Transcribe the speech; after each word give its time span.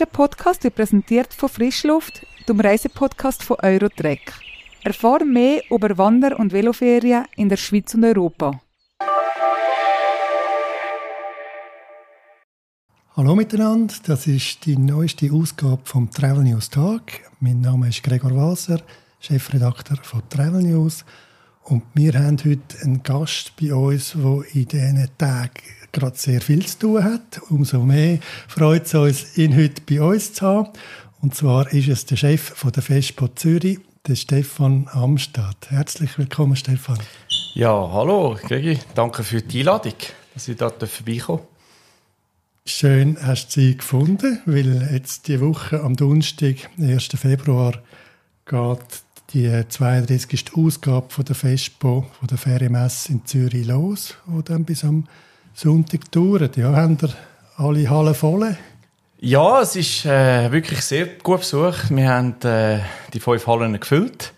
ein 0.00 0.08
Podcast, 0.10 0.64
der 0.64 0.70
präsentiert 0.70 1.34
von 1.34 1.48
Frischluft, 1.48 2.26
dem 2.48 2.60
Reisepodcast 2.60 3.42
von 3.42 3.58
Eurotrek. 3.60 4.32
Erfahre 4.84 5.24
mehr 5.24 5.62
über 5.70 5.98
Wander- 5.98 6.38
und 6.38 6.52
Veloferien 6.52 7.26
in 7.36 7.48
der 7.48 7.56
Schweiz 7.56 7.94
und 7.94 8.04
Europa. 8.04 8.60
Hallo 13.14 13.34
miteinander, 13.36 13.94
das 14.06 14.26
ist 14.26 14.64
die 14.64 14.78
neueste 14.78 15.30
Ausgabe 15.30 15.82
vom 15.84 16.10
Travel 16.10 16.44
News 16.44 16.70
Tag. 16.70 17.30
Mein 17.40 17.60
Name 17.60 17.88
ist 17.88 18.02
Gregor 18.02 18.34
Wasser, 18.34 18.80
Chefredakteur 19.20 19.98
von 20.02 20.22
Travel 20.30 20.62
News. 20.62 21.04
Und 21.64 21.82
wir 21.94 22.14
haben 22.14 22.38
heute 22.38 22.80
einen 22.82 23.02
Gast 23.02 23.52
bei 23.60 23.74
uns, 23.74 24.12
der 24.12 24.42
in 24.54 24.66
diesen 24.66 25.08
Tagen 25.18 25.62
gerade 25.92 26.16
sehr 26.16 26.40
viel 26.40 26.64
zu 26.66 26.78
tun 26.78 27.04
hat. 27.04 27.40
Umso 27.50 27.82
mehr 27.82 28.18
freut 28.48 28.86
es 28.86 28.94
uns, 28.94 29.38
ihn 29.38 29.56
heute 29.56 29.82
bei 29.88 30.00
uns 30.00 30.32
zu 30.32 30.46
haben. 30.46 30.68
Und 31.20 31.34
zwar 31.34 31.72
ist 31.72 31.88
es 31.88 32.06
der 32.06 32.16
Chef 32.16 32.40
von 32.40 32.72
der 32.72 32.82
Fespo 32.82 33.28
Zürich, 33.28 33.78
der 34.06 34.16
Stefan 34.16 34.88
Amstadt. 34.90 35.70
Herzlich 35.70 36.18
willkommen, 36.18 36.56
Stefan. 36.56 36.98
Ja, 37.54 37.90
hallo, 37.92 38.36
Gregi. 38.42 38.78
Danke 38.94 39.22
für 39.22 39.42
die 39.42 39.60
Einladung, 39.60 39.94
dass 40.34 40.48
ich 40.48 40.56
da 40.56 40.70
vorbeikommen 40.70 41.42
Schön 42.64 43.18
hast 43.20 43.56
du 43.56 43.60
sie 43.60 43.76
gefunden, 43.76 44.40
weil 44.46 44.88
jetzt 44.92 45.26
die 45.26 45.40
Woche 45.40 45.80
am 45.80 45.96
Donnerstag, 45.96 46.70
1. 46.78 47.08
Februar, 47.16 47.82
geht 48.46 48.78
die 49.34 49.64
32. 49.68 50.54
Ausgabe 50.54 51.06
von 51.10 51.24
der 51.24 51.34
Fespo, 51.34 52.06
von 52.18 52.28
der 52.28 52.38
Ferienmesse 52.38 53.12
in 53.12 53.26
Zürich 53.26 53.66
los, 53.66 54.14
wo 54.26 54.42
dann 54.42 54.64
bis 54.64 54.84
am 54.84 55.08
Sonntag 55.54 56.10
dauert. 56.10 56.56
Ja, 56.56 56.72
haben 56.72 56.98
ihr 57.02 57.10
alle 57.56 57.88
Hallen 57.88 58.14
voll? 58.14 58.56
Ja, 59.20 59.60
es 59.60 59.76
ist 59.76 60.04
äh, 60.04 60.50
wirklich 60.50 60.80
sehr 60.80 61.06
gut 61.06 61.40
besucht. 61.40 61.94
Wir 61.94 62.08
haben 62.08 62.40
äh, 62.42 62.80
die 63.12 63.20
fünf 63.20 63.46
Hallen 63.46 63.78
gefüllt. 63.78 64.32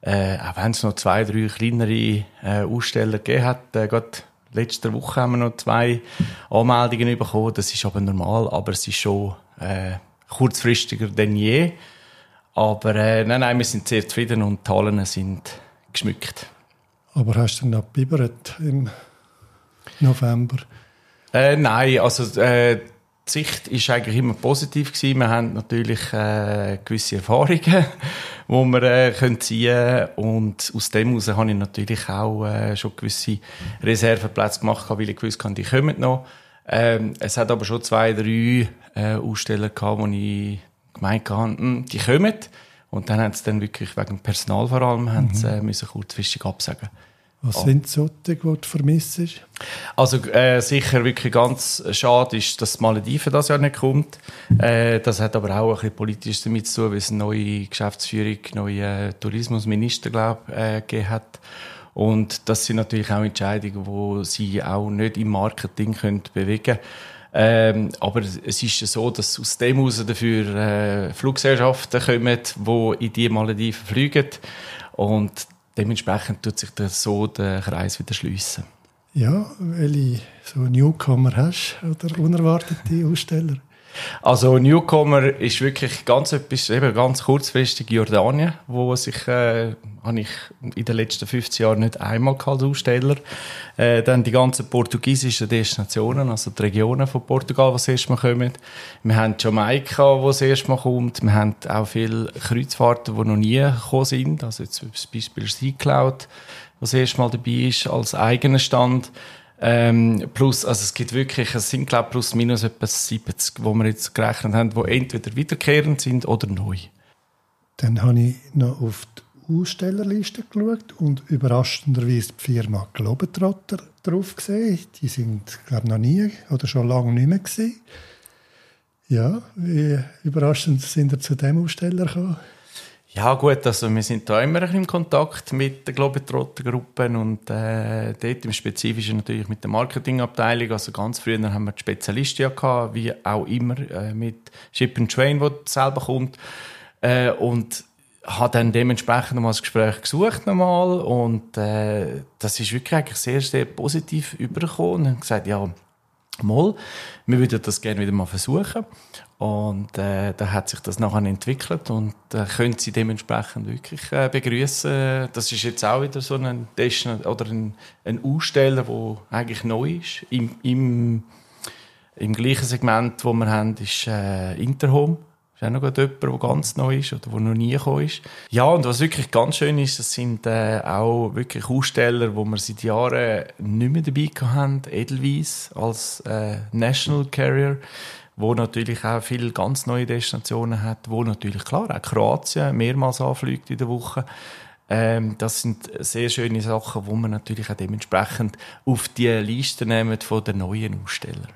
Äh, 0.00 0.38
auch 0.38 0.56
wenn 0.56 0.70
es 0.70 0.82
noch 0.82 0.94
zwei, 0.94 1.24
drei 1.24 1.48
kleinere 1.48 2.24
äh, 2.42 2.62
Aussteller 2.62 3.18
gegeben 3.18 3.44
hat. 3.44 3.74
Äh, 3.74 3.88
gerade 3.88 4.18
letzte 4.52 4.92
Woche 4.92 5.20
haben 5.20 5.32
wir 5.32 5.38
noch 5.38 5.56
zwei 5.56 6.02
Anmeldungen 6.50 7.18
bekommen. 7.18 7.54
Das 7.54 7.72
ist 7.72 7.84
aber 7.84 8.00
normal, 8.00 8.48
aber 8.50 8.72
es 8.72 8.86
ist 8.86 8.96
schon 8.96 9.34
äh, 9.58 9.94
kurzfristiger 10.28 11.08
denn 11.08 11.34
je. 11.34 11.72
Aber 12.54 12.94
äh, 12.94 13.24
nein, 13.24 13.40
nein, 13.40 13.58
wir 13.58 13.64
sind 13.64 13.88
sehr 13.88 14.06
zufrieden 14.06 14.42
und 14.42 14.66
die 14.66 14.70
Hallen 14.70 15.04
sind 15.04 15.50
geschmückt. 15.92 16.46
Aber 17.14 17.34
hast 17.34 17.60
du 17.62 17.66
noch 17.66 17.82
gebibert 17.92 18.54
im 18.60 18.88
November? 20.00 20.56
Äh, 21.32 21.56
nein, 21.56 21.98
also 21.98 22.40
äh, 22.40 22.80
die 23.28 23.30
Sicht 23.30 23.68
ist 23.68 23.90
eigentlich 23.90 24.16
immer 24.16 24.34
positiv 24.34 24.92
gewesen. 24.92 25.18
Wir 25.18 25.28
haben 25.28 25.52
natürlich 25.52 26.12
äh, 26.12 26.78
gewisse 26.84 27.16
Erfahrungen, 27.16 27.60
die 28.48 28.52
wir 28.52 28.82
äh, 28.82 29.12
können 29.12 29.40
ziehen 29.40 30.08
und 30.16 30.72
aus 30.74 30.90
dem 30.90 31.08
heraus 31.08 31.28
habe 31.28 31.50
ich 31.50 31.56
natürlich 31.56 32.08
auch 32.08 32.46
äh, 32.46 32.76
schon 32.76 32.96
gewisse 32.96 33.38
Reserveplätze 33.82 34.60
gemacht, 34.60 34.88
weil 34.88 35.08
ich 35.08 35.16
gewusst 35.16 35.42
habe, 35.44 35.54
die 35.54 35.62
kommen 35.62 36.00
noch. 36.00 36.26
Ähm, 36.66 37.14
es 37.20 37.36
hat 37.36 37.50
aber 37.50 37.64
schon 37.64 37.82
zwei, 37.82 38.12
drei 38.12 38.68
äh, 38.94 39.14
Aussteller 39.14 39.70
gehabt, 39.70 40.00
wo 40.00 40.06
ich 40.06 40.58
gemeint 40.94 41.30
habe, 41.30 41.56
hm, 41.56 41.84
die 41.86 41.98
kommen. 41.98 42.34
Und 42.90 43.10
dann 43.10 43.20
haben 43.20 43.34
sie 43.34 43.44
dann 43.44 43.60
wirklich 43.60 43.96
wegen 43.96 44.06
dem 44.06 44.18
Personal 44.20 44.68
vor 44.68 44.80
allem 44.80 45.12
haben 45.12 45.34
sie, 45.34 45.46
äh, 45.46 45.60
müssen 45.60 45.88
kurzfristig 45.88 46.44
absagen. 46.44 46.88
Was 47.40 47.58
oh. 47.58 47.64
sind 47.66 47.86
so 47.86 48.10
die, 48.26 48.34
die 48.34 48.40
du 48.40 48.58
vermisst? 48.62 49.20
Also 49.94 50.16
äh, 50.24 50.60
sicher 50.60 51.04
wirklich 51.04 51.32
ganz 51.32 51.84
schade 51.92 52.36
ist, 52.36 52.60
dass 52.60 52.80
Malediven 52.80 53.32
das 53.32 53.46
Jahr 53.46 53.58
nicht 53.58 53.76
kommt. 53.76 54.18
Äh, 54.58 54.98
das 54.98 55.20
hat 55.20 55.36
aber 55.36 55.56
auch 55.60 55.70
ein 55.70 55.74
bisschen 55.76 55.96
politisch 55.96 56.42
damit 56.42 56.66
zu 56.66 56.82
tun, 56.82 56.90
weil 56.90 56.98
es 56.98 57.10
eine 57.10 57.18
neue 57.18 57.66
Geschäftsführung, 57.66 58.38
neue 58.54 59.08
äh, 59.08 59.12
Tourismusminister, 59.12 60.10
glaube 60.10 60.52
äh, 60.52 60.80
gegeben 60.80 61.10
hat. 61.10 61.38
Und 61.94 62.48
das 62.48 62.64
sind 62.66 62.76
natürlich 62.76 63.10
auch 63.10 63.22
Entscheidungen, 63.22 63.86
wo 63.86 64.22
sie 64.24 64.62
auch 64.62 64.90
nicht 64.90 65.16
im 65.16 65.28
Marketing 65.28 65.94
können 65.94 66.22
bewegen 66.34 66.62
können. 66.62 66.78
Ähm, 67.34 67.90
aber 68.00 68.20
es 68.20 68.62
ist 68.62 68.80
ja 68.80 68.86
so, 68.86 69.10
dass 69.10 69.38
aus 69.38 69.58
dem 69.58 69.76
heraus 69.76 70.04
dafür 70.04 70.54
äh, 70.56 71.12
Fluggesellschaften 71.12 72.00
kommen, 72.00 72.38
die 72.56 73.04
in 73.04 73.12
die 73.12 73.28
Malediven 73.28 73.86
fliegen. 73.86 74.28
Und 74.92 75.46
dementsprechend 75.78 76.42
tut 76.42 76.58
sich 76.58 76.70
der 76.70 76.88
so 76.88 77.26
der 77.26 77.60
Kreis 77.60 77.98
wieder 77.98 78.12
schließen. 78.12 78.64
Ja, 79.14 79.46
welche 79.58 80.20
so 80.44 80.60
Newcomer 80.60 81.34
hast 81.34 81.76
oder 81.82 82.18
unerwartete 82.18 83.06
Aussteller? 83.06 83.56
Also 84.22 84.58
Newcomer 84.58 85.34
ist 85.40 85.60
wirklich 85.60 86.04
ganz 86.04 86.32
etwas, 86.32 86.70
eben 86.70 86.94
ganz 86.94 87.24
kurzfristig 87.24 87.90
Jordanien, 87.90 88.54
wo 88.66 88.94
sich, 88.96 89.26
äh, 89.28 89.74
habe 90.02 90.20
ich 90.20 90.28
in 90.74 90.84
den 90.84 90.96
letzten 90.96 91.26
15 91.26 91.64
Jahren 91.64 91.80
nicht 91.80 92.00
einmal 92.00 92.36
als 92.44 92.62
Aussteller. 92.62 93.16
Äh, 93.76 94.02
dann 94.02 94.24
die 94.24 94.30
ganzen 94.30 94.68
portugiesischen 94.68 95.48
Destinationen, 95.48 96.30
also 96.30 96.50
die 96.50 96.62
Regionen 96.62 97.06
von 97.06 97.24
Portugal, 97.26 97.70
die 97.70 97.74
das 97.74 97.88
erste 97.88 98.10
Mal 98.10 98.18
kommen. 98.18 98.52
Wir 99.02 99.16
haben 99.16 99.34
Jamaika, 99.38 100.20
wo 100.20 100.28
das 100.28 100.42
erste 100.42 100.68
Mal 100.68 100.78
kommt. 100.78 101.22
Wir 101.22 101.34
haben 101.34 101.56
auch 101.68 101.86
viele 101.86 102.32
Kreuzfahrten, 102.32 103.14
die 103.16 103.24
noch 103.28 103.36
nie 103.36 103.60
gekommen 103.60 104.04
sind. 104.04 104.44
Also 104.44 104.62
jetzt 104.64 104.74
zum 104.74 104.90
Beispiel 105.12 105.46
Sea 105.48 105.72
Cloud, 105.76 106.28
was 106.80 106.92
Mal 106.92 107.30
dabei 107.30 107.68
ist, 107.68 107.86
als 107.86 108.14
eigener 108.14 108.58
Stand. 108.58 109.10
Ähm, 109.60 110.28
plus, 110.34 110.64
also 110.64 110.82
es 110.82 110.94
gibt 110.94 111.12
wirklich, 111.12 111.54
es 111.54 111.70
sind 111.70 111.88
glaube 111.88 112.10
plus 112.10 112.34
minus 112.34 112.62
etwa 112.62 112.86
70, 112.86 113.64
wo 113.64 113.74
wir 113.74 113.86
jetzt 113.86 114.14
gerechnet 114.14 114.54
haben, 114.54 114.70
die 114.70 114.90
entweder 114.90 115.34
wiederkehrend 115.34 116.00
sind 116.00 116.26
oder 116.28 116.46
neu. 116.46 116.76
Dann 117.76 118.02
habe 118.02 118.20
ich 118.20 118.36
noch 118.54 118.80
auf 118.80 119.06
die 119.16 119.60
Ausstellerliste 119.60 120.44
geschaut 120.48 120.92
und 120.98 121.22
überraschenderweise 121.28 122.32
die 122.38 122.52
Firma 122.52 122.88
Globetrotter 122.92 123.78
drauf 124.02 124.36
gesehen. 124.36 124.78
Die 125.00 125.08
sind, 125.08 125.58
glaube 125.66 125.84
ich, 125.84 125.90
noch 125.90 125.98
nie 125.98 126.30
oder 126.50 126.66
schon 126.66 126.88
lange 126.88 127.12
nicht 127.12 127.28
mehr 127.28 127.38
gesehen. 127.38 127.80
Ja, 129.08 129.42
wie 129.56 129.98
überraschend 130.22 130.82
sind 130.82 131.12
ihr 131.12 131.18
zu 131.18 131.34
dem 131.34 131.64
Aussteller 131.64 132.06
gekommen? 132.06 132.36
Ja 133.10 133.34
gut, 133.34 133.66
also 133.66 133.92
wir 133.92 134.02
sind 134.02 134.28
da 134.28 134.42
immer 134.42 134.62
im 134.62 134.86
Kontakt 134.86 135.52
mit 135.54 135.88
den 135.88 135.94
Globetrotter-Gruppen 135.94 137.16
und 137.16 137.48
äh, 137.48 138.12
dort 138.12 138.44
im 138.44 138.52
Spezifischen 138.52 139.16
natürlich 139.16 139.48
mit 139.48 139.64
der 139.64 139.70
Marketingabteilung. 139.70 140.72
Also 140.72 140.92
ganz 140.92 141.18
früher 141.18 141.52
haben 141.52 141.64
wir 141.64 141.72
die 141.72 141.80
Spezialisten 141.80 142.42
ja 142.42 142.48
gehabt, 142.50 142.94
wie 142.94 143.12
auch 143.24 143.46
immer 143.46 143.78
äh, 143.90 144.12
mit 144.12 144.50
Ship 144.72 144.96
and 144.98 145.10
Train, 145.10 145.40
wo 145.40 145.50
selber 145.64 146.02
kommt. 146.02 146.36
Äh, 147.00 147.30
und 147.30 147.82
habe 148.24 148.52
dann 148.52 148.72
dementsprechend 148.72 149.36
nochmal 149.36 149.50
das 149.52 149.62
Gespräch 149.62 150.02
gesucht 150.02 150.46
nochmal 150.46 151.00
und 151.00 151.56
äh, 151.56 152.22
das 152.38 152.60
ist 152.60 152.72
wirklich 152.72 152.94
eigentlich 152.94 153.16
sehr, 153.16 153.40
sehr 153.40 153.64
positiv 153.64 154.34
übergekommen 154.34 155.14
und 155.14 155.20
gesagt, 155.22 155.46
ja, 155.46 155.70
mal, 156.42 156.74
wir 157.24 157.38
würden 157.38 157.62
das 157.62 157.80
gerne 157.80 158.00
wieder 158.00 158.12
mal 158.12 158.26
versuchen 158.26 158.84
und 159.38 159.96
äh, 159.96 160.34
da 160.36 160.50
hat 160.50 160.68
sich 160.68 160.80
das 160.80 160.98
nachher 160.98 161.24
entwickelt 161.24 161.90
und 161.90 162.14
äh, 162.34 162.44
können 162.44 162.76
Sie 162.76 162.90
dementsprechend 162.90 163.68
wirklich 163.68 164.10
äh, 164.10 164.28
begrüßen. 164.28 165.28
Das 165.32 165.52
ist 165.52 165.62
jetzt 165.62 165.84
auch 165.84 166.02
wieder 166.02 166.20
so 166.20 166.34
ein 166.34 166.66
Destin 166.76 167.20
oder 167.20 167.46
ein, 167.46 167.74
ein 168.04 168.24
Aussteller, 168.24 168.82
der 168.82 169.16
eigentlich 169.30 169.62
neu 169.62 170.00
ist. 170.02 170.26
Im, 170.30 170.56
im, 170.64 171.22
im 172.16 172.32
gleichen 172.32 172.64
Segment, 172.64 173.24
wo 173.24 173.32
wir 173.32 173.48
haben, 173.48 173.76
ist 173.76 174.08
äh, 174.08 174.54
Interhome. 174.54 175.18
Ist 175.54 175.62
auch 175.62 175.70
noch 175.70 175.82
jemand, 175.82 175.96
der 175.98 176.38
ganz 176.38 176.76
neu 176.76 176.98
ist 176.98 177.12
oder 177.12 177.30
der 177.30 177.40
noch 177.40 177.54
nie 177.54 177.70
gekommen 177.70 178.06
ist. 178.06 178.22
Ja, 178.50 178.64
und 178.64 178.84
was 178.86 178.98
wirklich 178.98 179.30
ganz 179.30 179.56
schön 179.56 179.78
ist, 179.78 180.00
das 180.00 180.12
sind 180.12 180.46
äh, 180.46 180.80
auch 180.84 181.36
wirklich 181.36 181.70
Aussteller, 181.70 182.34
wo 182.34 182.44
wir 182.44 182.58
seit 182.58 182.82
Jahren 182.82 183.44
nicht 183.58 183.92
mehr 183.92 184.02
dabei 184.02 184.30
haben. 184.52 184.82
Edelweiss 184.90 185.70
als 185.76 186.20
äh, 186.20 186.56
National 186.72 187.24
Carrier 187.26 187.78
wo 188.38 188.54
natürlich 188.54 189.04
auch 189.04 189.22
viele 189.22 189.52
ganz 189.52 189.86
neue 189.86 190.06
Destinationen 190.06 190.82
hat, 190.82 191.10
wo 191.10 191.24
natürlich 191.24 191.64
klar 191.64 191.90
auch 191.90 192.02
Kroatien 192.02 192.76
mehrmals 192.76 193.20
anfliegt 193.20 193.68
in 193.70 193.78
der 193.78 193.88
Woche. 193.88 194.24
Ähm, 194.88 195.36
das 195.38 195.62
sind 195.62 195.90
sehr 195.98 196.28
schöne 196.28 196.62
Sachen, 196.62 197.06
wo 197.06 197.14
man 197.14 197.32
natürlich 197.32 197.68
auch 197.68 197.74
dementsprechend 197.74 198.56
auf 198.86 199.08
die 199.08 199.28
Liste 199.28 199.84
nehmen 199.84 200.20
von 200.20 200.44
den 200.44 200.58
neuen 200.58 201.02
Ausstellern 201.02 201.48